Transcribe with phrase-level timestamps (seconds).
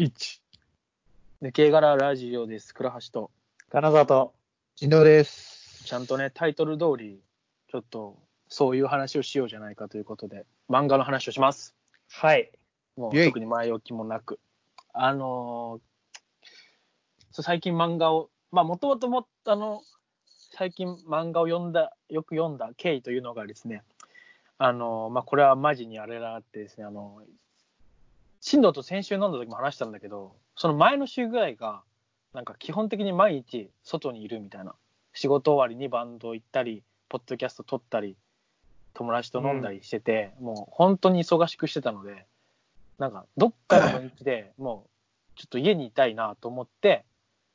[0.00, 0.40] 1。
[1.42, 2.72] 抜け殻ラジオです。
[2.72, 3.30] 倉橋と。
[3.68, 4.32] 金沢と。
[4.74, 5.84] しんどです。
[5.84, 7.20] ちゃんとね、タイトル通り、
[7.70, 8.16] ちょっと、
[8.48, 11.74] そういう話をしようじゃないかということで、漫画の話をします。
[12.08, 12.50] はい。
[12.96, 14.40] もイェイう特に前置きもなく。
[14.94, 16.48] あのー
[17.32, 19.82] そう最近漫画を、まあ、もともとも、あの、
[20.56, 23.82] 最近漫画を読んだ、よく読んだ経緯というのがですね、
[24.56, 27.20] あのーまあ、これはマジにあれだってですね、あの
[28.40, 31.82] 進藤と先週飲んだ時も話したんだけど、その前の週ぐらいが、
[32.32, 34.74] なんか基本的に毎日外にいるみたいな。
[35.12, 38.16] 仕事終わりにバンド行ったり、ポッドキャスト撮ったり、
[38.94, 42.26] 友達と飲んだりしてて、もう本当に忙しくしてたので、
[42.98, 47.04] なんかどっかの日でもうちょっと家にいたいなと思って、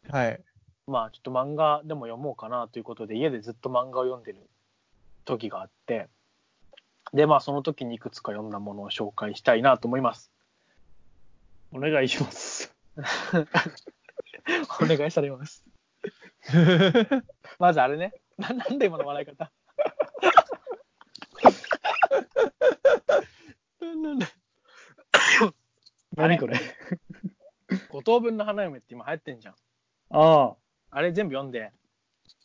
[0.10, 0.42] はい。
[0.88, 4.40] まあちょっと漫画でも読もうかなということで、家でずっと漫画を読んでる
[5.24, 6.08] 時があって、
[7.14, 10.32] で、まあその時にいくつか読んだものを紹介したいなと思います。
[11.76, 12.74] お願いします。
[14.82, 15.66] お願いされます。
[17.60, 18.14] まずあれね。
[18.38, 19.52] ななんで今の笑い方？
[23.82, 24.26] なんで
[26.16, 26.58] 何これ？
[27.90, 29.56] 五等分の花嫁って今流行ってんじゃん。
[30.12, 30.56] あ
[30.92, 31.74] あれ全部読んで、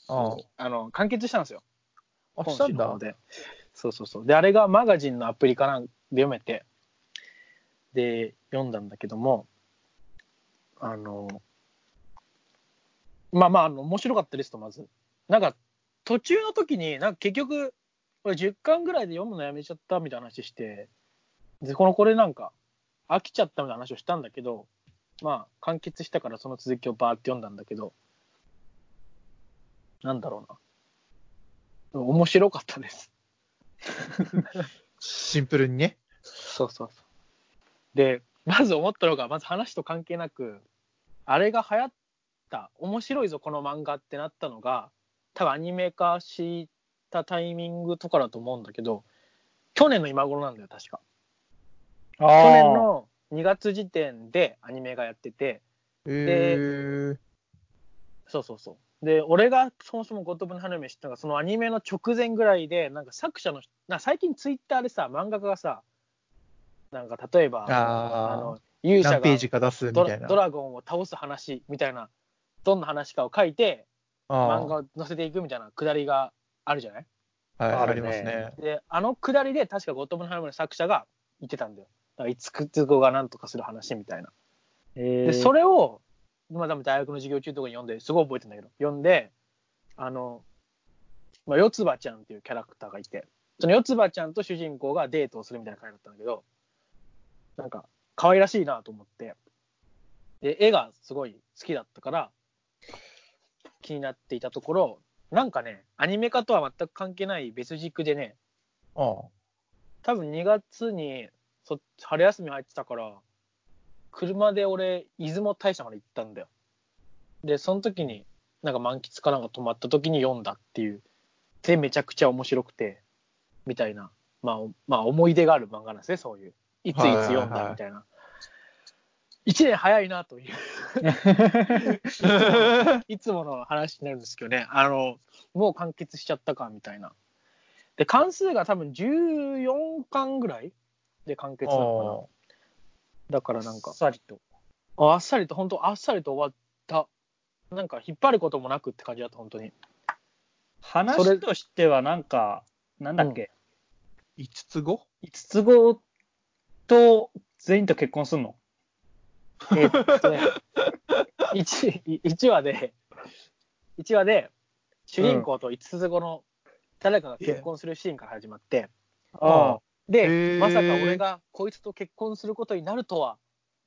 [0.09, 1.63] ああの、完結したんですよ。
[2.35, 2.43] あ。
[2.51, 2.99] したんだ。
[3.75, 4.27] そうそうそう。
[4.27, 5.91] で、あれがマガジンのアプリかなんで
[6.23, 6.65] 読めて、
[7.93, 9.47] で、読んだんだけども、
[10.81, 11.29] あの、
[13.33, 14.89] まあまあ、あの、面白かったですと、まず。
[15.29, 15.55] なんか、
[16.05, 17.75] 途中の時に、なんか結局、
[18.23, 20.89] これ10巻ぐらいで読むのやめちゃったみたいな話して、
[21.63, 22.53] で、この、これなんか、
[23.09, 24.67] 飽きちゃったみたいな話をしたんだけど、
[25.23, 27.93] まあ、完結したからその続きをバーって読んだんだけど、
[30.03, 30.47] なんだろ
[31.93, 32.01] うな。
[32.01, 33.11] 面白かったです。
[35.01, 35.99] シンプルにね。
[36.23, 37.97] そうそうそう。
[37.97, 40.61] で、まず思ったのが、まず話と関係なく、
[41.25, 41.93] あれが流行っ
[42.51, 44.91] た、面白いぞ、この漫画ってなったのが、
[45.35, 46.69] 多分アニメ化し
[47.13, 49.05] たタイミングとかだと思うんだけど、
[49.75, 50.99] 去年の今頃なんだよ、確か。
[52.19, 52.43] あ。
[52.43, 55.61] 去年の2月時点でアニメがやってて、
[56.07, 57.19] えー。
[58.27, 59.07] そうそうそう。
[59.07, 65.83] で、俺がそもそもゴトブの花嫁知ったのが、そのアニメの直前ぐらいで、なんか作者の人、な最近ツイッターでさ、漫画家がさ、
[66.93, 70.23] なんか例えば、あーの勇者が何ページか出すみドたいな。
[70.23, 72.09] ラドラゴンを倒す話みたいな、
[72.65, 73.87] どんな話かを書いて、
[74.29, 76.33] 漫画を載せていくみたいなくだりが
[76.65, 77.07] あるじゃない？
[77.59, 78.53] あはい、ありあるねますね。
[78.59, 81.07] で、あのくだりで確かゴトブの花嫁の作者が
[81.41, 81.89] 言ってたんだよ。
[82.17, 84.31] だから、いつくつ子が何とかする話みたいな。
[84.97, 86.01] えで、それを、
[86.51, 89.31] まあ、多分大学の授業中とかに読んで、すごい覚えてんだけど、読んで、
[89.97, 90.43] あの、
[91.47, 93.27] まあ、四つ葉ちゃんっていうキャラクターがいて、
[93.61, 96.43] その四つ葉ちゃんと主人公がデートをするみたいな回だったんだけど、
[97.61, 97.85] なんか、
[98.17, 99.35] 可愛らしいなと思って、
[100.41, 102.31] で、絵がすごい好きだったから、
[103.83, 104.99] 気になっていたところ、
[105.31, 108.35] なんかね、アニメ化とは全く関係ない別軸でね、
[108.97, 109.23] あ
[110.03, 111.29] 多分2月に
[111.65, 113.15] そ春休み入ってたから
[114.11, 116.49] 車で俺出雲大社まで行ったんだよ。
[117.45, 118.25] でその時に
[118.63, 121.01] なんか満喫かなんか泊まった時に読んだっていう
[121.63, 123.01] でめちゃくちゃ面白くて
[123.67, 124.11] みたいな
[124.43, 126.53] まあおまあ思い出がある漫画なんですねそういう
[126.85, 128.05] いついつ読んだみたいな、
[129.47, 130.55] 1年早いなという
[133.09, 135.19] いつもの話になるんですけどね、あの、
[135.55, 137.13] もう完結しちゃったかみたいな。
[137.97, 140.73] で、関数が多分14巻ぐらい
[141.27, 142.05] で完結なのか
[143.33, 143.39] な。
[143.39, 144.41] だからなんか、さりと。
[144.97, 146.55] ああっさりと、本当あっさりと終わっ
[146.87, 147.07] た。
[147.75, 149.73] なんか引っ張ることもなくって感じだった、本当に。
[150.81, 152.65] 話としてはなんか、
[152.99, 153.53] なんだっけ、
[154.37, 155.07] 五つ子？
[155.23, 156.03] 五つ子
[156.91, 158.57] と全員と結婚すんの？
[159.77, 160.41] えっとね、
[161.55, 162.93] 1, 一話で、
[163.99, 164.51] 1話で、
[165.07, 166.43] 主人公と5つ子の
[166.99, 168.89] 誰かが結婚するシーンから始まって、
[169.35, 169.81] ああ。
[170.09, 173.39] で、まさか俺がこいつと結婚することになるとは。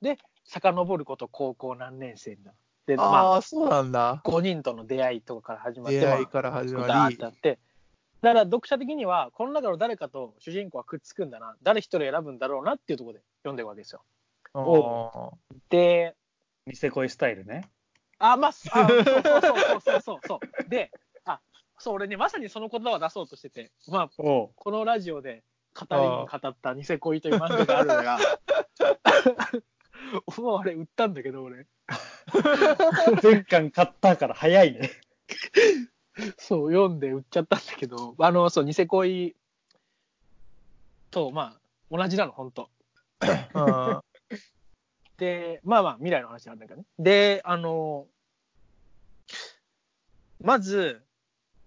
[0.02, 2.54] で、遡ること高校何年生だ。
[2.86, 4.22] で、まあ、ああ、そうなんだ。
[4.24, 7.60] 5人との出会いとかから始まって、出会いから始まりまあ、ってあって、
[8.24, 14.02] だから読者的には、この中の誰かと主人公はくっつくんだな、誰一人選ぶんだろうなっていうところで読んでるわけですよ。
[14.54, 15.32] あ
[15.70, 16.16] で、
[16.66, 17.70] ニセ恋スタイルね。
[18.20, 20.70] あ、まあ、あそうそうそうそうそうそう。
[20.70, 20.90] で、
[21.26, 21.42] あ、
[21.78, 24.10] そう、俺ね、まさにその言葉を出そうとしてて、まあ。
[24.16, 25.44] このラジオで
[25.78, 28.20] 語りに語ったニセ恋という漫画があるのが、
[30.38, 31.68] もうあれ売ったんだけど、俺。
[33.22, 34.92] 全巻買ったから早いね。
[36.38, 39.36] そう、読んで売っちゃったんだけど、あの、そう、ニセ恋
[41.12, 42.70] と、まあ、同じなの、ほんと。
[43.54, 44.04] あ。
[45.18, 46.86] で、 で、まあまあ、未来の話なんだけどね。
[47.00, 48.08] で、あの、
[50.42, 51.04] まず、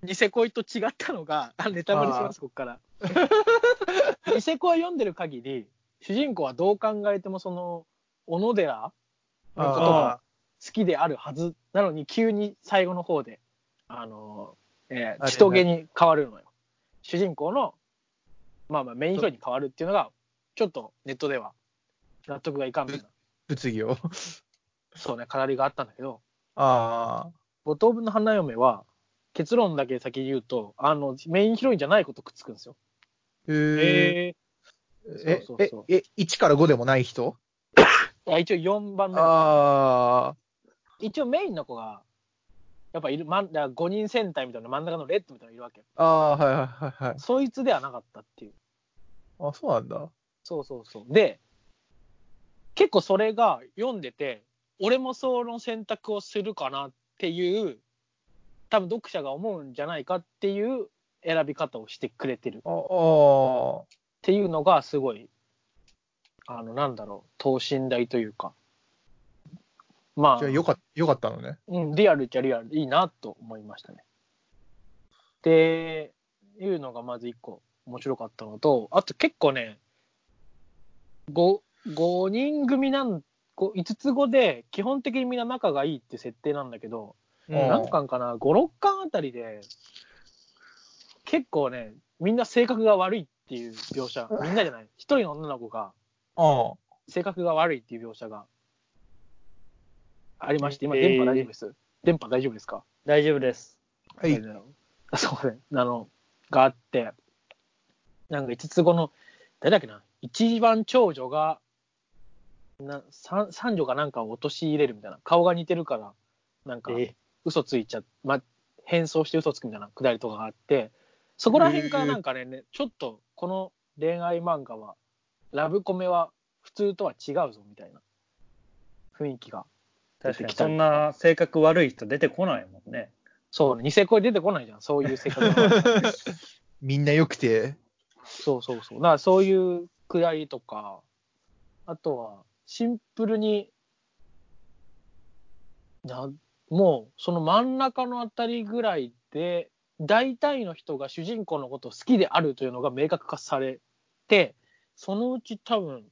[0.02, 2.80] ニセ恋と違ったのが、あネタバレします、ここから。
[4.34, 5.66] ニセ恋読んでる限り、
[6.00, 7.86] 主人公はどう考えても、その、
[8.26, 8.92] 小野寺
[9.56, 10.20] のことが
[10.64, 13.40] 好きであるはずなのに、急に最後の方で、
[13.88, 14.56] あの、
[14.88, 16.44] えー、あれ千棘に変わるのよ。
[17.02, 17.74] 主人公の、
[18.68, 20.10] まあまあ、メインヒロインに変わるっていうのが、
[20.54, 21.52] ちょっとネットでは
[22.26, 23.08] 納得がいかんみたいな、
[23.48, 23.96] 物議を。
[24.94, 26.20] そうね、語りがあったんだけど、
[26.56, 27.28] あ
[27.64, 28.84] 五等分の花嫁は、
[29.34, 32.76] 結論だけ先に言うと、あの、メインヒロインじゃないことくっつくんですよ。
[33.48, 33.52] あ。
[33.52, 34.26] へえ。
[34.28, 34.34] え
[35.24, 37.36] えそうそうそうえ、え、1から5でもない人？
[38.26, 39.20] いや一応4番目。
[39.20, 40.36] ああ。
[40.98, 42.02] 一応メインの子が、
[42.96, 45.84] やっぱいる、まん、だから5人戦隊みたいな真ん中のレッドみたいなのいるわけ。
[45.96, 47.20] ああ、はいはいはいはい。
[47.20, 48.52] そいつではなかったっていう。
[49.38, 50.08] あ、そうなんだ。
[50.44, 51.12] そうそうそう。
[51.12, 51.38] で、
[52.74, 54.44] 結構それが読んでて、
[54.80, 57.76] 俺もその選択をするかなっていう、
[58.70, 60.86] 多分読者が思うんじゃないかっていう
[61.22, 63.84] 選び方をしてくれてるっああ。
[64.22, 65.28] ていうのがすごい、
[66.46, 68.54] あの、なんだろう、等身大というか。
[70.16, 71.58] まあ、じゃあよかよかったのね。
[71.68, 72.68] うん、リアルっちゃリアル。
[72.70, 73.98] でいいなと思いましたね。
[74.00, 76.12] って
[76.58, 79.78] いうのがまず一個面白かったのと、あと結構ね、
[81.30, 83.22] 5, 5人組なん、
[83.58, 87.14] 5つ子で基本的にみんな仲がいいって設定なんだけど、
[87.48, 87.68] うん。
[87.68, 89.60] 何巻かな、5、6巻あたりで、
[91.24, 95.92] 結構ね、みんな性格が悪いっていう描写、みんなじゃない、一人の女の子が
[96.36, 96.72] あ
[97.08, 98.46] 性格が悪いっていう描写が
[100.38, 101.02] ありまして、今えー。
[101.02, 101.74] 電波大丈夫です。
[102.04, 102.84] 電波大丈夫ですか？
[103.04, 103.78] 大丈夫です。
[104.16, 104.26] あ。
[104.26, 104.42] はい。
[105.10, 106.08] あそうね、あの、
[106.50, 107.10] があって、
[108.28, 109.12] なんか5つ子の、
[109.60, 111.60] 誰だっけな、一番長女が、
[112.80, 116.12] な三三女かなんかを陥れるみたいな、顔が似てるから、
[116.64, 118.42] なんかえ嘘ついちゃ、ま、
[118.84, 120.90] 変装して嘘つくみたいなくだりとかがあって、
[121.36, 124.96] そこら辺からなんかね、ねちょっとこの恋愛漫画は、
[125.52, 126.30] ラブコメは
[126.62, 128.00] 普通とは違うぞみたいな。
[129.18, 129.64] 雰囲気が
[130.22, 133.10] 確かにそんな性格悪い人出てこないもんね。
[133.50, 135.72] そうね、ニセ恋出てこないじゃん、そういう性格が。
[136.82, 137.76] みんな良くて。
[138.24, 138.98] そうそうそう。
[138.98, 141.00] だからそういうくだりとか、
[141.86, 143.70] あとはシンプルに、
[146.04, 146.30] な
[146.68, 149.70] もうその真ん中のあたりぐらいで、
[150.00, 153.80] 大体の人が主人公のことを好きであるというのが明確化され
[154.28, 154.54] て、
[154.96, 156.04] そのうち多分、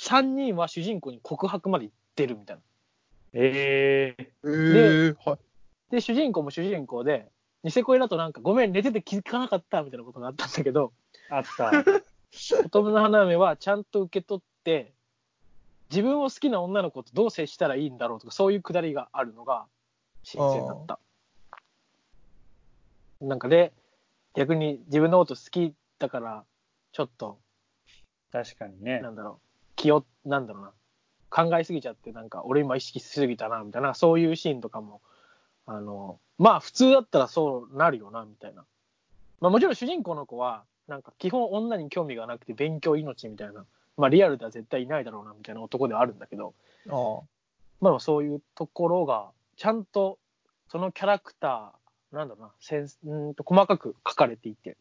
[0.00, 2.62] 3人は主人公に告白まで行ってるみたいな。
[3.40, 5.38] ええええはい。
[5.92, 7.30] で、主人公も主人公で、
[7.62, 10.92] ニセ恋だとなんかごめん寝てて気づかなかったみたいなことがあったんだけど、
[11.30, 11.70] あった。
[11.70, 14.92] 言葉の花嫁はちゃんと受け取って、
[15.90, 19.66] 自分を好きな女の子とどう接したらいいんだろうとか、そういうくだりがあるのが
[20.22, 20.98] 新鮮だった。
[23.20, 23.72] なんかで、
[24.34, 26.44] 逆に自分のこと好きだから、
[26.92, 27.38] ちょっと、
[28.30, 29.10] 確かにねな。
[29.10, 29.46] んだろう、
[29.76, 30.72] 気を、なんだろうな、
[31.30, 35.00] 考えすぎちゃって、なんか俺今意識しすぎたな、みたいな、そういうシーンとかも、
[35.66, 38.64] あの、まあ普通だったらそうなるよな、みたいな。
[39.40, 43.64] まあもちろん主人公の子は、なんか基本女に興味がなくて勉強命みたいな、
[43.96, 46.54] まあリアルでは絶対いないだろうな、みたいな男ではあるんだけど、
[46.88, 47.20] あ
[47.80, 50.18] まあそういうところが、ちゃんと
[50.70, 54.76] そのキャラクター、なんだろうな、センスんと細かく書かれていて、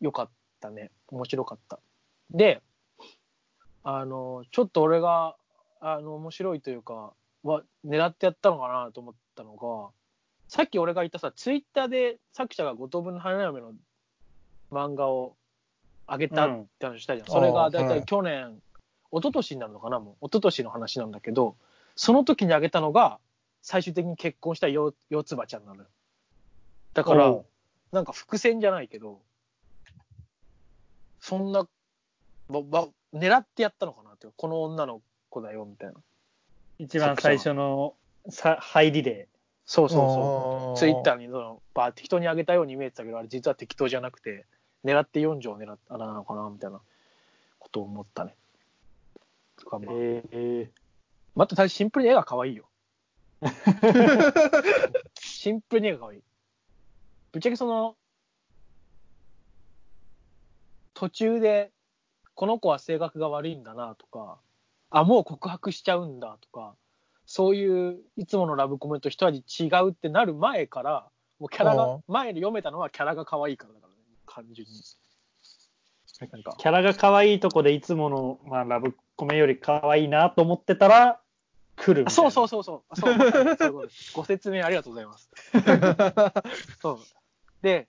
[0.00, 0.28] よかっ
[0.60, 0.90] たね。
[1.08, 1.78] 面白かった。
[2.30, 2.60] で、
[3.84, 5.36] あの、ちょっと俺が、
[5.80, 9.90] あの、面白いというか、は、狙ってやったのかなと思ったのが、
[10.48, 13.72] さっき俺が言ったさ、ツイッターで作者が五等分の花嫁の
[14.70, 15.36] 漫画を
[16.08, 17.28] 上げたって話したじゃん。
[17.28, 18.62] うんそれがだいたあーはいい去年、
[19.12, 21.56] 一昨年になるのかなもう、一昨年の話なんだけど、
[21.96, 23.18] その時に上げたのが、
[23.62, 25.88] 最終的に結婚したよ四つ葉ちゃんなのよ。
[26.94, 27.36] だから
[27.90, 29.20] なんか伏線じゃないけど、
[31.20, 31.66] そんな、
[32.48, 35.02] ば、ば、狙ってやったのかなって、この女の
[35.36, 35.94] 子だよ、みたいな。
[36.78, 37.94] 一番最初の
[38.28, 39.28] さ入りで。
[39.66, 40.78] そうそうそう。
[40.78, 44.46] ツイッターにその、バー適当に上げたように見えてたけど、あれ実は適当じゃなくて、
[44.84, 46.80] 狙って4条狙ったなのかな、みたいな
[47.58, 48.34] ことを思ったね。
[49.58, 50.70] とかまあ、え
[51.34, 52.68] またシンプルに絵が可愛いよ。
[55.18, 56.22] シンプルに絵が可愛い。
[57.32, 57.96] ぶっちゃけその、
[60.94, 61.72] 途中で、
[62.34, 64.38] この子は性格が悪いんだなとか、
[64.90, 66.74] あ、もう告白しちゃうんだとか、
[67.26, 71.06] そういういつものラブコメと一味違うってなる前から、
[71.38, 74.74] もうキャラあがあ、前で読めたのはキャラが可愛いからだからね、単純に。
[76.32, 81.20] なんか、キャラが可愛いとこでいつもの、まあ、ラブコメより可愛いなと思ってたら、
[81.76, 82.82] 来るそうそうそうそう。
[82.88, 85.30] あそうそうご説明ありがとうございます。
[86.80, 86.98] そう。
[87.60, 87.86] で、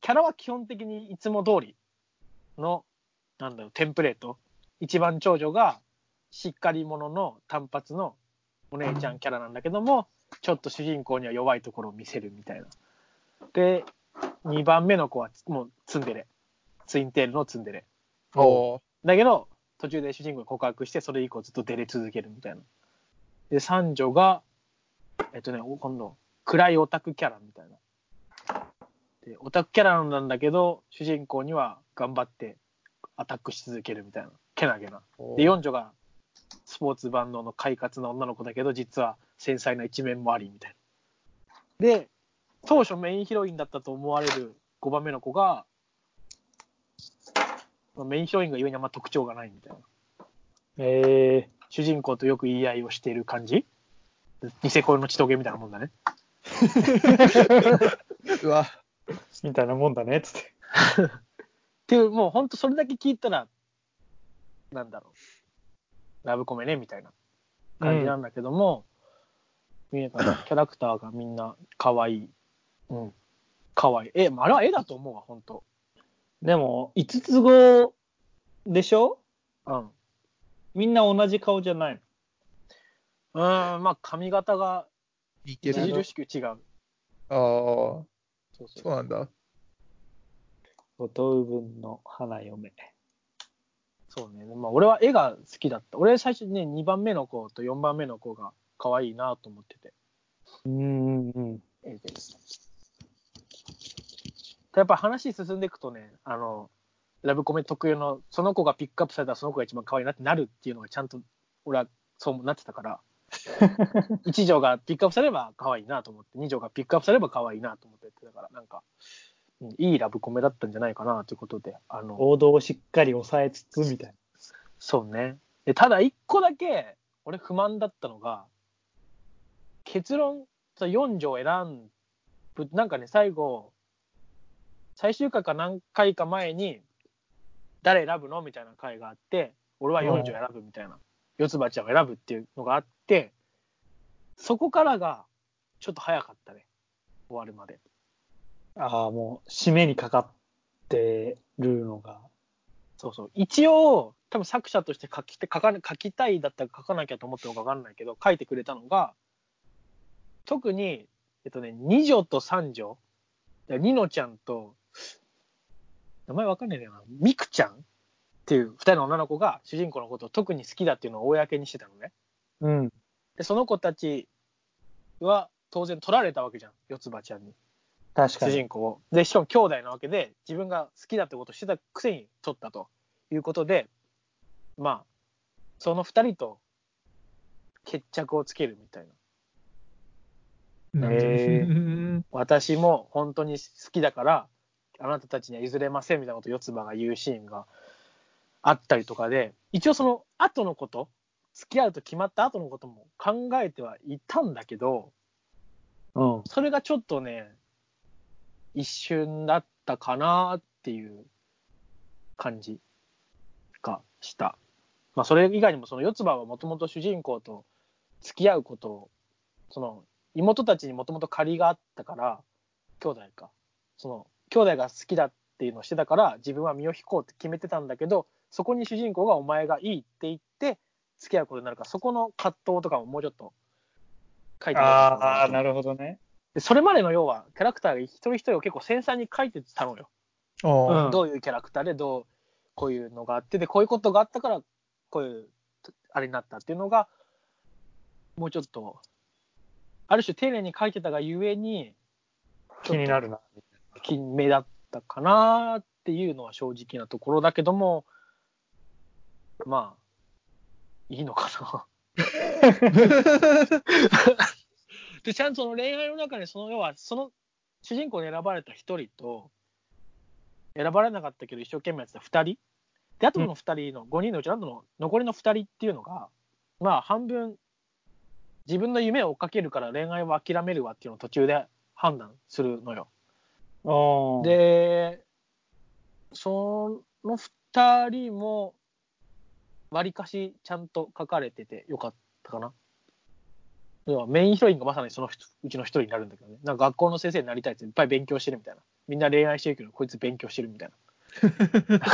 [0.00, 1.76] キャラは基本的にいつも通り
[2.58, 2.84] の、
[3.38, 4.38] なんだろう、テンプレート。
[4.78, 5.80] 一番長女が
[6.32, 8.16] しっかり者の単発の
[8.70, 10.08] お姉ちゃんキャラなんだけども、
[10.40, 12.66] ちょっと主人公には弱いところを見せるみたいな。
[13.52, 13.84] で、
[14.46, 16.26] 2番目の子はもうツンデレ。
[16.86, 17.84] ツインテールのツンデレ。
[18.34, 19.46] おーだけど、
[19.78, 22.62] 途中で主人公が告白して、それ以降ずっと出れ続けるみたいな。
[23.50, 24.40] で、三女が、
[25.34, 28.64] えっとね、お今度、暗いオタクキャラみたいな。
[29.26, 32.56] で、オタクキャラなんだけど、主人公には頑張って
[33.16, 34.30] アタックし続けるみたいな。
[34.54, 35.02] けなげな。
[35.36, 35.92] で、四女が
[36.64, 40.76] スポーツ万能の快活な女の子だけど、実は繊細な一面もありみたい
[41.80, 41.86] な。
[41.88, 42.08] で、
[42.66, 45.64] 当初メインヒロインだったと思われる5番目の子が、
[47.96, 49.78] メインヒロインがゆえにあんま特徴がないみたいな。
[50.78, 53.66] え主人公とよく言い合いをしている感じ？
[54.62, 55.90] ニセコの血トゲみたいなもんだね。
[58.42, 60.52] うわ、ー、みたいなもんだね、つって。
[61.02, 61.08] っ
[61.86, 63.46] ていう、もうほんとそれだけ聞いたら、
[64.72, 65.12] なんだろう。
[66.24, 67.10] ラブコメね、みたいな
[67.80, 68.84] 感じなんだけども、
[69.90, 72.28] 見えたキャラクターがみんな可愛い。
[72.88, 73.14] うん。
[73.74, 74.10] 可愛い。
[74.14, 75.64] え、あれは絵だと思うわ、ほんと。
[76.40, 77.94] でも、5つ子
[78.66, 79.18] でしょ？
[79.66, 79.90] うん。
[80.74, 82.00] みんな同じ顔じゃない
[83.34, 84.86] うーん、まあ髪型が
[85.44, 85.82] 似てる。
[85.82, 86.46] 著しく違う。
[86.46, 86.58] ああ、
[87.30, 88.06] そう
[88.58, 89.18] そうそうなんだ。
[89.18, 89.28] の。
[90.98, 92.72] 五等分の花嫁。
[94.14, 94.44] そうね。
[94.44, 95.96] まあ、俺は絵が好きだった。
[95.96, 99.94] 俺最初ね、2番目の子と4番目の子が可愛いなと思ってて。
[100.66, 101.62] うんうんうん。
[101.82, 102.00] 絵で
[104.76, 106.68] やっぱ話進んでいくとね、あの、
[107.22, 111.18] ラブコメ特有の、その子がピックアップされたらその子が一番可愛いなってなるっていうのがちゃんと、
[111.64, 111.86] 俺は
[112.18, 113.00] そうなってたから、
[114.26, 119.31] 一条がピックアップされれば可愛いなと思って、二条がピックアップされれば可愛いなと思ってだから、なんか、うん
[119.78, 124.14] いいラブコメだったんじゃないかなということで、あの、王道をしっかり抑えつつ、みたいな。
[124.78, 125.38] そうね。
[125.64, 128.44] でただ一個だけ、俺不満だったのが、
[129.84, 130.44] 結論、
[130.76, 131.90] その4条選
[132.54, 133.72] ぶ、なんかね、最後、
[134.96, 136.80] 最終回か何回か前に、
[137.82, 140.96] 誰選ぶのみたいな回があって、俺は4条選ぶみたいな、
[141.38, 143.32] 四つ葉ちゃんを選ぶっていうのがあって、
[144.36, 145.24] そこからが、
[145.80, 146.64] ちょっと早かったね。
[147.28, 147.78] 終わるまで。
[148.76, 150.26] ああ、もう、締めにかかっ
[150.88, 152.20] てるのが。
[152.96, 153.30] そうそう。
[153.34, 159.12] 一応、多分作者として書きて書か書きたいだったら書かなきゃと思ってるのか分かんないけど、書いてくれたのが、
[160.44, 161.06] 特に、
[161.44, 162.96] えっとね、二女と三女、
[163.68, 164.74] ニノちゃんと、
[166.26, 167.74] 名前分かんないんだよな、ミクちゃんっ
[168.46, 172.12] ていう二人の女の子が主人公のことを特に好きだっていうのを公にしてたのね。
[172.60, 172.92] うん。
[173.36, 174.28] で、その子たち
[175.20, 177.52] は当然取られたわけじゃん、四つ葉ちゃんに。
[178.14, 178.52] 主確かに。
[178.52, 179.00] 人公を。
[179.10, 182.88] で、しかも兄弟なわけで、自分が好きだってことをしてたくせに取ったと
[183.30, 183.88] いうことで、
[184.76, 185.04] まあ、
[185.78, 186.58] その二人と
[187.84, 189.06] 決着をつけるみたい
[190.94, 191.10] な。
[191.10, 194.46] へー 私も本当に好きだから、
[194.98, 197.66] あなたたちには譲れませんみたいなことを四つ葉が言うシーンが
[198.60, 201.08] あったりとかで、一応その後のこと、
[201.54, 205.12] 付き合うと決まった後のことも考えてはいたんだけど、
[206.14, 206.42] うん。
[206.46, 207.50] それがちょっとね、
[208.74, 211.24] 一瞬だったかなっていう
[212.36, 212.78] 感じ
[213.82, 214.56] がした。
[215.14, 217.64] まあ、それ以外にも、その四つ葉はもともと主人公と
[218.22, 219.10] 付き合うことを、
[219.70, 222.40] その妹たちにもともと借りがあったから、
[223.00, 223.50] 兄弟か。
[223.98, 230.78] その兄弟が好きだっていうのをしてたから、自分は身を引こうって決めてたんだけど、そこに主人公がお前がいいって言って、
[231.18, 233.52] 付き合うことになるから、そこの葛藤とかももうちょっと
[234.64, 236.18] 書いてああ、なるほどね。
[236.54, 240.08] でそれまでの要は、キャラクターが一人一人を結構繊細に書いてたのよ。
[240.64, 242.26] うんどういうキャラクターで、どう、
[242.74, 244.60] こういうのがあって、で、こういうことがあったから、
[245.10, 245.46] こういう、
[246.12, 247.08] あれになったっていうのが、
[248.36, 249.00] もうちょっと、
[250.08, 251.94] ある種丁寧に書いてたがゆえに、
[252.82, 253.40] 気になるな。
[254.02, 258.04] 金目だったかなっていうのは正直なところだけども、
[259.64, 260.02] まあ、
[261.08, 261.86] いいのかな。
[265.24, 267.30] で、ちゃんとその恋愛の中で、その要は、その
[267.82, 269.50] 主人公に選ばれた一人と、
[270.74, 272.58] 選ばれなかったけど一生懸命やってた二人。
[273.18, 276.28] で、あとの二人の、五人のうちのあとの残りの二人っていうのが、
[276.80, 277.56] まあ半分、
[278.66, 283.08] 自分の夢を追っかけるから恋愛を諦めるわっていうのを途中で判断するのよ。
[283.84, 284.42] うん。
[284.42, 285.20] で、
[286.32, 288.74] その2人も、
[289.90, 292.72] わりかしちゃんと書かれててよかったかな。
[294.28, 296.58] メインヒロインがまさにその人うちの一人になるんだけどね。
[296.64, 298.80] なんか学校の先生になりたいっていっぱい勉強してるみたいな。
[299.06, 300.94] みんな恋愛してるけど、こいつ勉強してるみたいな。
[301.88, 302.08] なんか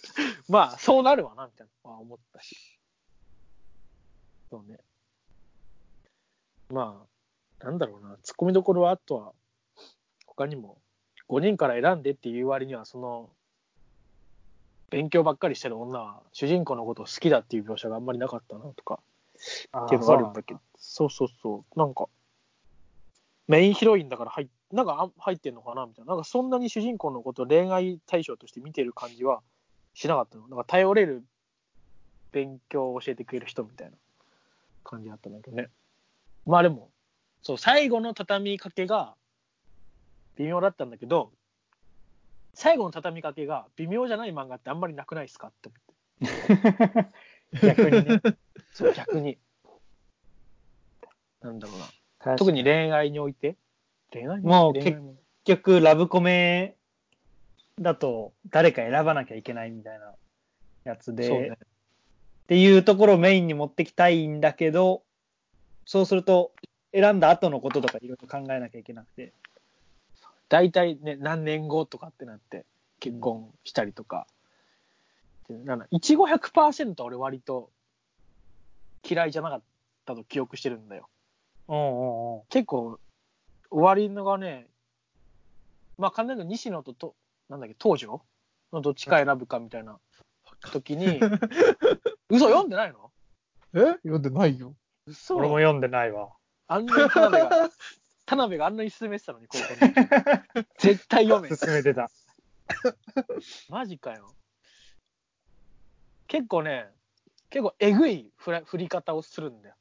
[0.48, 2.56] まあ、そうなるわな、みたいな、まあ、思ったし。
[4.50, 4.80] そうね。
[6.70, 7.06] ま
[7.60, 9.32] あ、なんだろうな、ツッコミどころはあとは、
[10.26, 10.78] 他にも、
[11.28, 13.30] 5人から選んでっていう割には、その、
[14.88, 19.00] 勉強ばっかりしてる女は、主人公のことを好きだっていう描写があんまりなかったな、とか、
[19.84, 20.60] っていうのがあるんだけど、
[21.00, 22.06] そうそうそう、なんか、
[23.48, 26.14] メインヒロインだから入っなんかあ入ってんのかなみたいな。
[26.14, 29.40] なんかそんなに主人公のことを恋愛対象として見てる感じは
[29.94, 30.46] しなかったの。
[30.48, 31.24] なんか頼れる
[32.32, 33.96] 勉強を教えてくれる人みたいな
[34.84, 35.70] 感じだったんだけどね。
[36.46, 36.90] まあでも、
[37.42, 39.14] そう、最後の畳みかけが
[40.36, 41.32] 微妙だったんだけど、
[42.54, 47.10] 最後の畳みかけが微妙じゃない漫画ってあんまりなくないですかって思って。
[47.66, 48.20] 逆にね。
[48.72, 49.38] そう、逆に。
[51.42, 51.78] なんだろう
[52.26, 52.36] な。
[52.36, 53.56] 特に恋愛において？
[54.12, 54.40] 恋愛？
[54.40, 54.98] にもう結
[55.44, 56.74] 局、ラブコメ
[57.80, 60.12] だと誰か選ばなきゃいけないみたいな
[60.84, 61.50] やつで、そうね。
[61.50, 61.56] っ
[62.46, 65.02] ていうところをメインに持ってきたいんだけど、
[65.86, 66.52] そうすると、
[66.92, 69.32] 選んだ後のこととかいろいろ考えなきゃいけなくて。
[70.48, 72.64] 大体ね、何年後とかってなって、
[72.98, 74.26] 結婚したりとか。
[75.48, 77.70] でなんだ、いちご100%俺割と
[79.08, 79.62] 嫌いじゃなかっ
[80.04, 81.08] たと記憶してるんだよ。
[81.70, 82.42] うんうんうん。
[82.48, 82.98] 結構、
[83.70, 84.66] 終わりのがね、
[85.96, 87.14] まあ、完全に西野とと、
[87.48, 88.22] なんだっけ、東條
[88.72, 89.98] のどっちか選ぶかみたいな
[90.72, 91.20] 時に、
[92.28, 93.10] 嘘読んでないの？
[93.74, 93.78] え？
[94.02, 94.74] 読んでないよ。
[95.06, 96.30] 嘘俺も読んでないわ。
[96.66, 97.70] あんなに田辺が、
[98.26, 100.66] 田辺があんなに勧めてたのに、高校に。
[100.78, 101.56] 絶対読め。
[101.56, 102.10] 進めてた。
[103.68, 104.34] マジかよ。
[106.26, 106.88] 結構ね、
[107.48, 109.74] 結構えぐい振り方をするんだよ。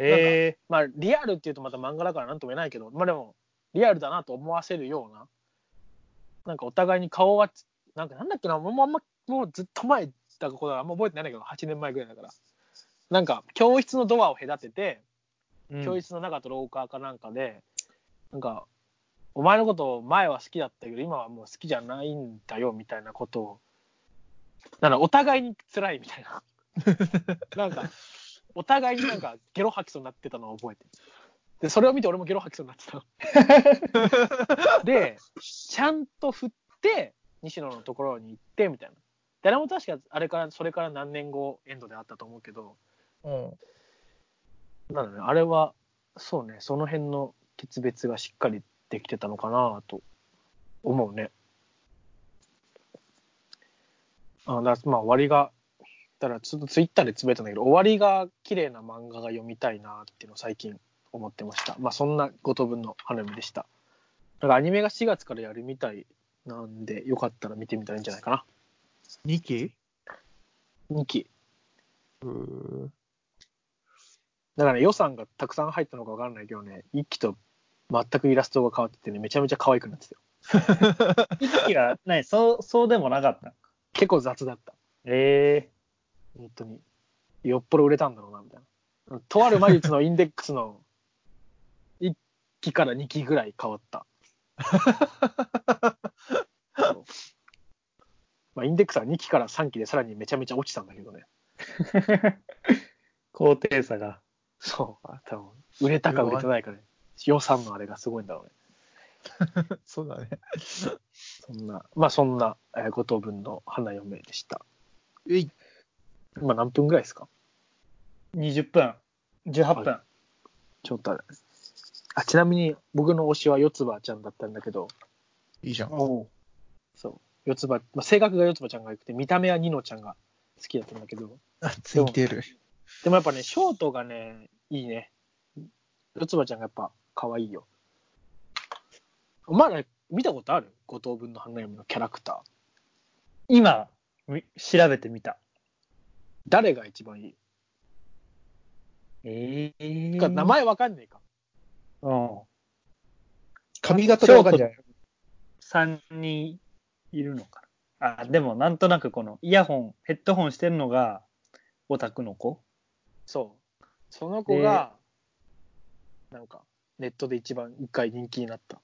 [0.00, 3.34] えまあ、リアルっていうとまた漫画だからなんとも言えないけど、まあでも、
[3.74, 5.26] リアルだなと思わせるような、
[6.46, 7.50] なんかお互いに顔は、
[7.94, 12.30] なんかなんだっけな、もうあんま、もうずっと前だから、あんま覚えてないんだけど、8年前ぐらいだから。
[13.10, 17.62] なんか、教室のドアを隔てて、ー、教室の中と廊下かなんかで、
[18.32, 18.64] なんか、
[19.34, 23.60] お前のこと前は好きだったけど、今はもう好きじゃないんだよみたいなことを、
[24.80, 26.42] なんだ、お互いに辛いみたいな。
[27.56, 27.90] なんか、
[28.58, 30.90] お互いになんかゲロ吐きそうになってたのを覚えてる。
[31.60, 34.82] で、それを見て俺もゲロ吐きそうになってたの。
[34.82, 38.96] で、ちゃんと振って、西野のところに行って、みたいな。
[39.42, 42.76] 誰も確か、あれから、それから何年後エンドであったと思うけど、
[43.22, 43.58] うん。
[44.90, 45.72] なんだね、あれは、
[46.16, 50.00] そうね、その辺の決別がしっかりできてたのかなと
[50.82, 51.30] 思うね。
[54.46, 55.52] あだまあ、終わりが、
[56.20, 60.78] だからちょっとツイッターでつぶやいたんだけど、終わりが綺麗な漫画が読みたいなっていうのを最近
[61.12, 61.76] 思ってました。
[61.78, 63.66] まあ、そんな5等分の花見でした。
[64.40, 66.06] だからアニメが4月からやるみたい
[66.46, 68.44] なんで、よかったら見てみたらいいんじゃないかな。
[69.26, 69.72] 2期
[70.90, 71.26] ？2期。
[72.22, 72.88] うー
[74.56, 77.36] だからね、予算がたくさん入ったのかわからないけどね、1期と
[77.90, 81.26] 全くイラストが変わっててね、めちゃめちゃ可愛くなってたよ。
[81.38, 83.54] 一期は、ない、そう、そうでもなかった。
[83.92, 84.74] 結構雑だった。
[85.04, 85.68] え
[86.36, 86.80] 本当に。
[87.44, 88.60] よっぽど売れたんだろうな、みたい
[89.10, 89.20] な。
[89.28, 90.80] とある魔術のインデックスの
[92.00, 92.14] 1
[92.60, 94.06] 期から2期ぐらい変わった。
[98.54, 101.24] まあ、インデックスは2期から3期でさらにめちゃめちゃ落ちたんだけどね。
[101.58, 102.36] ー、
[103.32, 104.20] 高低差が。
[104.58, 105.08] そう。
[105.26, 106.82] 多分売れたか売れてないかね。
[107.24, 108.50] 予算のあれがすごいんだろうね。
[109.86, 110.28] そうだね。
[110.58, 114.64] そんな、まあそんな、えー、5等分の花嫁でした。
[115.30, 115.50] えい。
[116.40, 117.28] 今何分ぐらいですか
[118.36, 118.94] ？20分、
[119.46, 120.00] 18分。
[120.82, 121.20] ちょっとあれ。
[122.14, 124.88] あ、ちなみに僕の推しは四つ葉ちゃんだったんだけど、
[125.62, 125.92] いいじゃん。
[125.92, 126.28] おう
[126.96, 127.20] そう。
[127.44, 130.16] 四つ葉、まあ、性格が四つ葉ちゃんが良くて、見た目はニノちゃんが
[130.60, 132.42] 好きだったんだけど、あ、ついてる。
[133.04, 135.10] でもやっぱね、ショートがね、いいね。
[136.18, 137.66] 四つ葉ちゃんがやっぱ可愛いよ。
[139.46, 140.72] お前ら見たことある？
[140.86, 142.50] 五等分の花嫁のキャラクター。
[143.48, 143.88] 今、
[144.26, 145.38] み調べてみた。
[146.48, 147.34] 誰が一番いい、
[149.24, 151.20] ええか名前わかんねえか。
[152.02, 152.38] うん。
[153.80, 154.78] 髪型でわかんじゃない
[155.60, 156.58] ？3人
[157.12, 157.62] いるのか
[158.00, 158.16] な。
[158.20, 161.22] あ、でもなんとなくこのイヤホン、ヘッドホンしてるのが
[161.88, 162.60] オタクの子？
[163.26, 163.84] そう。
[164.10, 164.92] その子が、
[166.32, 166.62] なんか、
[166.98, 168.80] ネットで一番一回人気になった。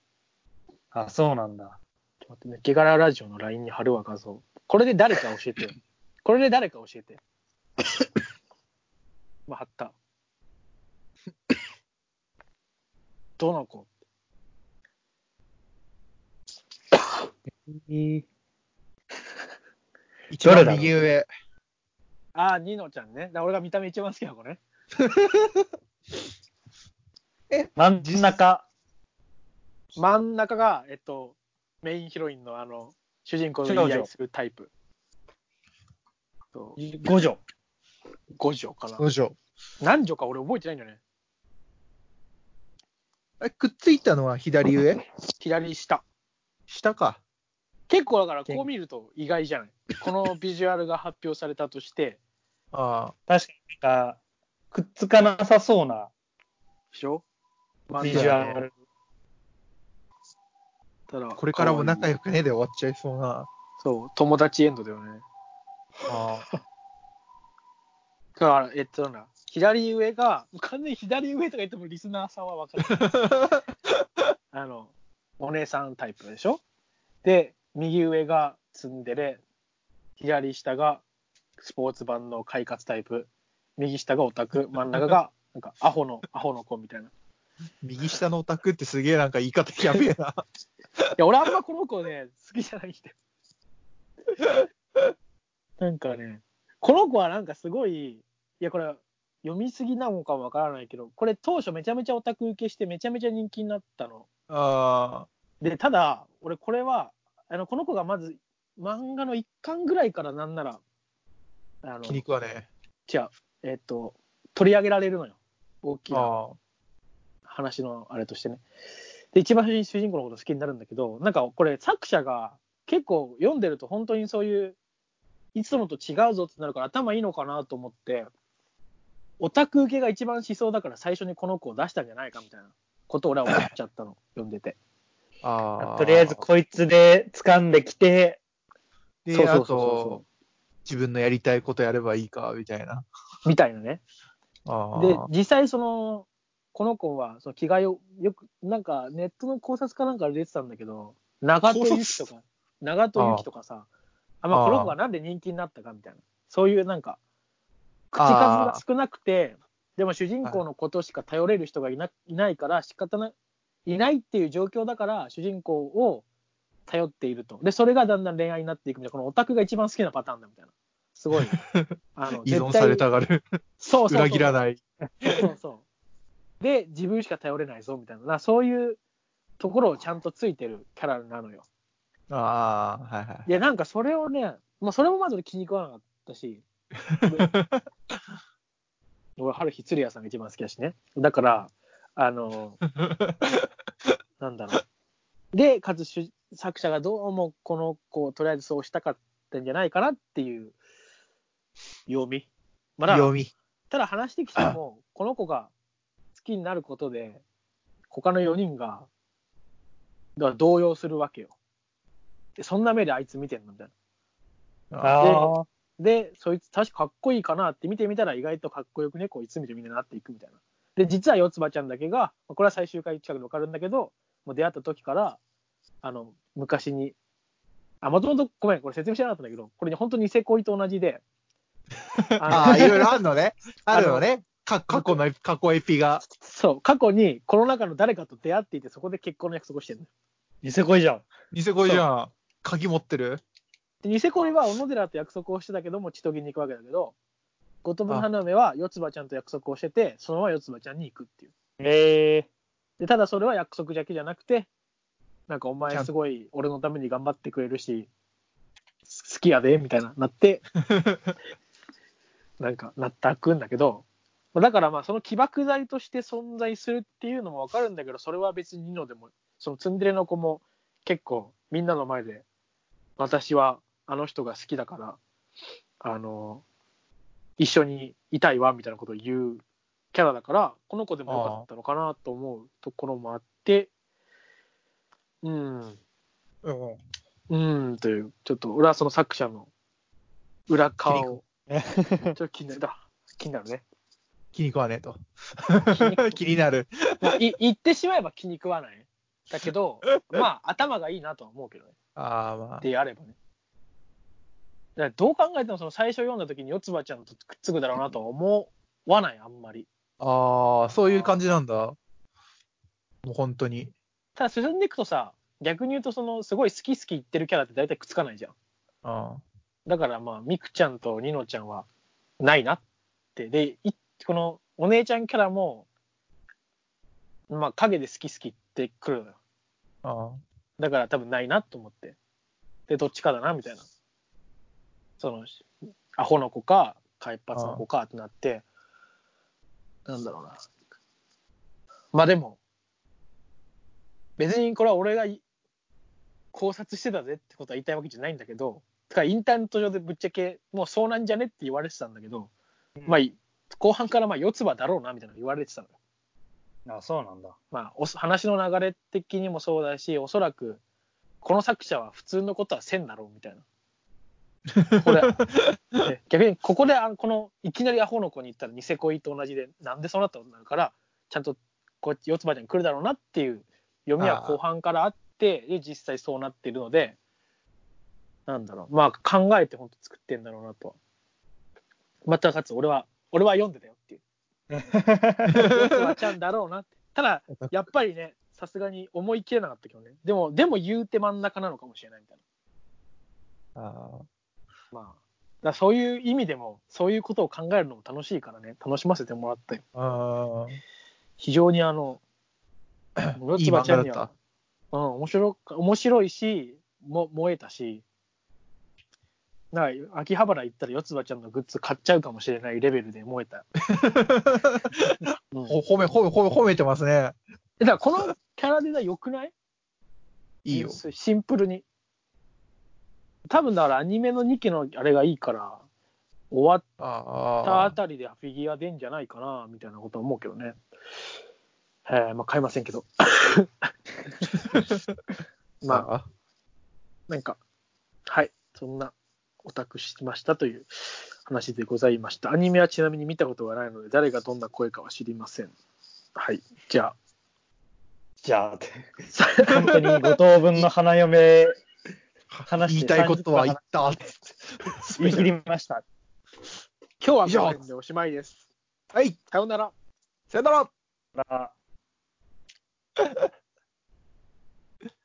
[0.91, 1.79] あ、そうなんだ。
[2.21, 4.43] ちょっと待ってね、ゲガララジオの LINE に貼るわ、画像。
[4.67, 5.71] これで誰か教えてよ。
[6.23, 7.17] これで誰か教えて。
[9.47, 9.93] まあ、貼った。
[13.39, 13.87] どの子？
[20.31, 21.27] 一番右上。
[22.33, 23.31] ああ、ニノちゃんね。
[23.35, 24.59] 俺が見た目一番好きな子ね。
[27.77, 28.67] 真ん中、
[29.97, 31.37] 真ん中が、えっと、
[31.83, 34.71] メインヒロインのあの、主人公の言い合いするタイプ。
[36.53, 37.39] 五条。
[38.37, 38.97] 五条かな。
[38.97, 39.35] 五条。
[39.81, 41.01] 何条か俺覚えてないんだよね。
[43.45, 45.07] え、くっついたのは左上？
[45.41, 46.03] 左下。
[46.67, 47.21] 下か。
[47.89, 49.71] 結構だからこう見ると意外じゃない？
[50.03, 52.19] このビジュアルが発表されたとして、
[52.73, 54.19] あ確かになんか、
[54.71, 56.09] くっつかなさそうな
[56.93, 57.23] でしょ？
[58.03, 58.73] ビジュアル。
[61.09, 61.31] ただあ。
[61.35, 63.47] これからも仲良良くねで終わっちゃいそうな。
[63.83, 65.21] そう、友達エンドだよね。
[66.11, 66.41] あ
[68.35, 73.65] だから、えっと、な左上が、完全に左上とか言ってもリスナーさんは分かる。
[74.51, 74.89] あの、
[75.39, 76.61] お姉さんタイプでしょ？
[77.23, 79.41] で、右上がツンデレ、
[80.17, 81.01] 左下が
[81.59, 83.29] スポーツ版の快活タイプ、
[83.77, 87.09] 右下がオタク、真ん中が、なんか、アホの、アホの子みたいな。
[87.09, 87.11] い
[87.83, 90.35] 右下のオタクってすげえなんか言い方やべえな。
[91.17, 93.11] や、俺あんまこの子ね、好きじゃないんだ
[94.59, 94.69] よ。
[95.79, 96.41] なんかね、
[96.81, 98.24] この子はなんかすごい、
[98.61, 98.95] いや、これ、
[99.43, 104.27] 読みすぎなのかもわからないけど、これ当初めちゃめちゃオタク受けしてめちゃめちゃ人気になったの。
[104.49, 105.27] あ
[105.61, 107.11] で、ただ、俺これは、
[107.49, 108.37] あの、この子がまず
[108.81, 110.81] 漫画の一巻ぐらいからなんなら、
[111.83, 112.69] あのあ、気、に食わね
[113.13, 113.29] 違う、
[113.63, 114.15] えっと、
[114.55, 115.35] 取り上げられるのよ。
[115.83, 116.15] 大きえ。
[116.15, 116.49] なあ
[117.43, 118.59] 話のあれとしてね。
[119.33, 122.53] で、一番主人公のこと好きになるんだけど、なんかこれ作者が
[122.87, 124.75] 結構読んでると本当にそういう、
[125.55, 128.27] いつもと違うぞってなるから頭いいのかなと思って、
[129.39, 132.67] オタク受けが一番しそうだから最初にこの子を出したんじゃないかみたいな
[133.07, 134.77] ことを俺は思っちゃったの、 読んでて。
[135.43, 135.95] あ。
[135.95, 138.41] あとりあえずこいつで掴んできて、
[139.25, 140.25] で、そうあそうそうそと、
[140.85, 143.05] 自分のやりたいことやればいいか、みたいな。
[143.45, 143.49] う。
[143.49, 144.01] みたいなね。
[144.67, 145.01] ああ。
[145.01, 146.27] で、実際その、
[146.73, 152.43] この子は、その着替えを、よく、なんかネットの考察かなんかで出てたんだけど、長戸ゆきとか、
[152.81, 153.87] 長戸ゆきとかさ、
[154.41, 156.19] あまあ、ああこの子がなんで人気になったかみたいな、
[156.49, 157.19] そういうなんか、
[158.15, 159.57] 口数が少なくて、
[159.97, 163.35] でも主人公のことしか頼れる人がいないないから、仕方ない、
[163.87, 166.25] いないっていう状況だから、主人公を
[166.87, 167.59] 頼っていると。
[167.63, 170.71] で、それがだんだん恋愛になっていくみたいな、このオタクが一番好きなパターンだみたいな。
[171.15, 171.45] すごい。
[172.15, 173.43] あの依存されたがる。
[173.79, 174.77] そうそう裏切らない。
[175.41, 175.83] そうそ
[176.61, 176.63] う。
[176.63, 178.99] で、自分しか頼れないぞみたいな、なそういう
[179.59, 181.65] ところをちゃんとついてるキャラなのよ。
[182.31, 183.49] ああ、はいはい。
[183.49, 186.63] で、なんかそれをね、まあ、それもまず俺気に食わなかったし、
[189.39, 190.95] 俺、春日鶴也さんが一番好きだしね。
[191.17, 191.69] だから、
[192.15, 192.79] あの、
[194.39, 195.57] なんだろう。
[195.57, 199.17] で、かつ主作者がどうもこの子をとりあえずそうしたかっ
[199.51, 200.73] たんじゃないかなっていう
[202.07, 202.49] 読み。
[202.97, 203.47] まあ、だ読み。
[203.89, 205.69] ただ話してきても、 この子が
[206.37, 207.41] 好きになることで、
[208.09, 209.05] 他の4人が、
[210.39, 211.49] だ動揺するわけよ。
[212.57, 213.89] で、そんな目であいつ見てんのみたい
[214.91, 214.99] な。
[214.99, 215.67] ああ、
[215.99, 220.59] で、そいつ確かかっこいいかなって見てみたら意外とかっこよくね、こいつ見てみんななっていくみたいな。
[220.97, 224.13] で、実は四つ葉ちゃんだけが、これは最終回近くでわかるんだけど、
[224.47, 225.39] もう出会った時から、
[226.03, 227.15] あの、昔に、
[228.01, 231.21] あ、もともと、ごめん、これ説明してなかったんだけど、これね、本当にニセ恋と同じで、
[232.41, 233.55] ああ、いろいろあるのね。
[233.85, 234.43] あるのね。
[234.65, 236.23] か過去の、過去エピが。
[236.41, 240.07] そう、過去にこの中の誰かと出会っていて、そこで結婚の約束をしてるの。
[240.63, 241.23] ニセ恋じゃん。
[241.53, 242.33] ニセ恋じゃん。
[242.63, 243.41] 鍵持ってる？
[244.05, 247.15] で、ニセ恋は小野寺と約束をしてたけども、千棘に行くわけだけど、
[247.83, 251.53] 後藤分花嫁は四つ葉ちゃんと約束をしてて、そのまま四つ葉ちゃんに行くっていう。
[251.79, 252.49] ええ
[253.01, 254.67] で、ただそれは約束だけじゃなくて、
[255.49, 258.09] なんかお前すごい俺のために頑張ってくれるし、
[259.33, 260.61] 好きやで、みたいな、なって、
[262.61, 264.05] なんかなったくんだけど、
[264.55, 270.61] だからまあその起爆剤として存在するっていうのもわかるんだけど、それは別にニノでも、そのツンデレの子も
[271.07, 272.45] 結構みんなの前で、
[273.17, 275.17] 私はあの人が好きだから、
[276.01, 276.63] あの、
[277.59, 279.59] 一緒にいたいわ、みたいなことを言う
[280.15, 283.89] キャラだから、この子でもよかったのかなと思うところもあって、
[285.43, 285.99] うん、
[286.63, 286.97] うん。
[287.51, 289.69] うん、という、ちょっと俺はその作者の
[290.69, 292.97] 裏側を、 ちょっと気になるだ。
[293.39, 293.83] 気になるね。
[294.53, 295.17] 気に食わねえと。
[296.27, 296.87] に気になる。
[297.21, 299.07] まあ、い言ってしまえば気に食わない。
[299.51, 301.93] だけど、 まあ、頭がいいなとは思うけどね。
[302.15, 302.81] ああ、まあ。
[302.81, 303.35] であればね。
[304.97, 308.69] からどう考えてもその最初読んだ時に四つ葉ちゃんとくっつくだろうなとは思
[309.07, 309.87] わない、あんまり。
[310.19, 311.75] ああ、そういう感じなんだ。
[311.75, 311.97] も
[313.31, 313.91] う本当に。
[314.35, 318.53] ただ進んでいくとさ、逆に言うとそのすごい好き好き言ってるキャラって大体くっつかないじゃん。
[319.03, 319.37] あ
[319.87, 321.85] だからまあ、ミクちゃんとニノちゃんは
[322.41, 322.81] ないなっ
[323.35, 323.49] て。
[323.49, 323.93] で、い
[324.27, 325.87] このお姉ちゃんキャラも、
[327.49, 329.35] まあ、影で好き好き言ってくるのよ。
[330.03, 330.31] あ、あ
[330.79, 332.15] だから多分ないなと思って。
[332.87, 333.83] で、どっちかだな、みたいな。
[335.25, 335.47] その、
[336.19, 338.63] アホの子か、海髪の子かってなって、
[340.07, 340.59] なんだろうな。
[342.13, 342.59] まあでも、
[344.37, 345.41] 別にこれは俺がい
[346.53, 352.51] 考察してたぜってことは言いたいわけじゃないんだけど、てかインターネット上でぶっちゃけ、もうそうなんじゃねって言われてたんだけど、
[353.07, 353.35] まあ、い
[353.79, 356.99] 後半からまあ四つ葉だろうな、みたいなの言われてたのよ。
[356.99, 357.57] あ、そうなんだ。
[357.71, 360.79] まあ、お話の流れ的にもそうだし、おそらく、
[361.41, 363.63] この作者は普通のことはせんだろうみたいな。
[365.05, 365.23] これ
[366.09, 370.93] で逆に、ここであのこのいきなりアホの子に行ったらニセ恋と同じで、なんでそうなったことになるから、
[371.29, 371.57] ちゃんと
[372.01, 373.63] こうやって四つ葉ちゃん来るだろうなっていう
[374.07, 377.17] 読みは後半からあって、で、実際そうなっているので、
[378.47, 380.95] なんだろう、まあ考えて本当作ってんだろうなとは。
[382.27, 384.21] またかつ、俺は、俺は読んでたよっていう。
[384.71, 384.81] 四
[385.89, 386.97] つ葉ちゃんだろうなって。
[387.13, 390.13] ただ、やっぱりね、さすがに思い切れなかったけどね。
[390.25, 392.39] でも、でも言うて真ん中なのかもしれないみたい
[393.77, 393.83] な。
[393.83, 394.21] あ
[394.95, 395.15] ま
[395.63, 399.83] あ、そういう意味でも、そういうことを考えるのも楽しいからね、楽しませてもらったよ。
[399.95, 400.73] あ、あ
[401.37, 402.21] 非常にあの、
[403.41, 404.31] 四いいつ葉ちゃんには、
[404.93, 408.03] うん、面白か、面白いし、も燃えたし、
[409.73, 413.65] だから秋葉原行ったら四つ葉ちゃんのグッズ買っちゃうかもしれないレベルで燃えた。
[415.53, 417.33] う んほ褒め、褒め、褒め、褒めてますね。
[417.81, 419.53] えだからこのキャラデザ良くない？
[420.65, 420.91] いいよ。
[420.91, 421.85] シンプルに。
[423.49, 425.79] 多分だからアニメの2期のあれがいいから、
[426.51, 430.75] 終わったああたりでフィギュア出んじゃないかな、みたいなことは思うけどね。
[432.09, 433.05] えー、まあ買いませんけど。
[435.83, 436.25] まあ、あ。
[437.29, 437.57] なんか、
[438.27, 439.13] はい、そんな
[439.65, 440.85] オタクしましたという
[441.45, 442.53] 話でございました。
[442.53, 445.71] アニメはちなみに見たことがないので、誰がどんな声かは知りません。
[446.35, 447.17] はい、じゃあ、
[448.43, 448.79] じゃあ、
[449.73, 451.67] 本当に5等分の花嫁
[452.63, 454.13] 話言いたいことは言った。
[455.19, 456.05] 言い切りました。
[457.25, 458.69] 今日はこの辺でおしまいです。
[459.13, 459.91] はい、さようなら。
[460.49, 460.89] さよなら
[461.49, 461.73] ら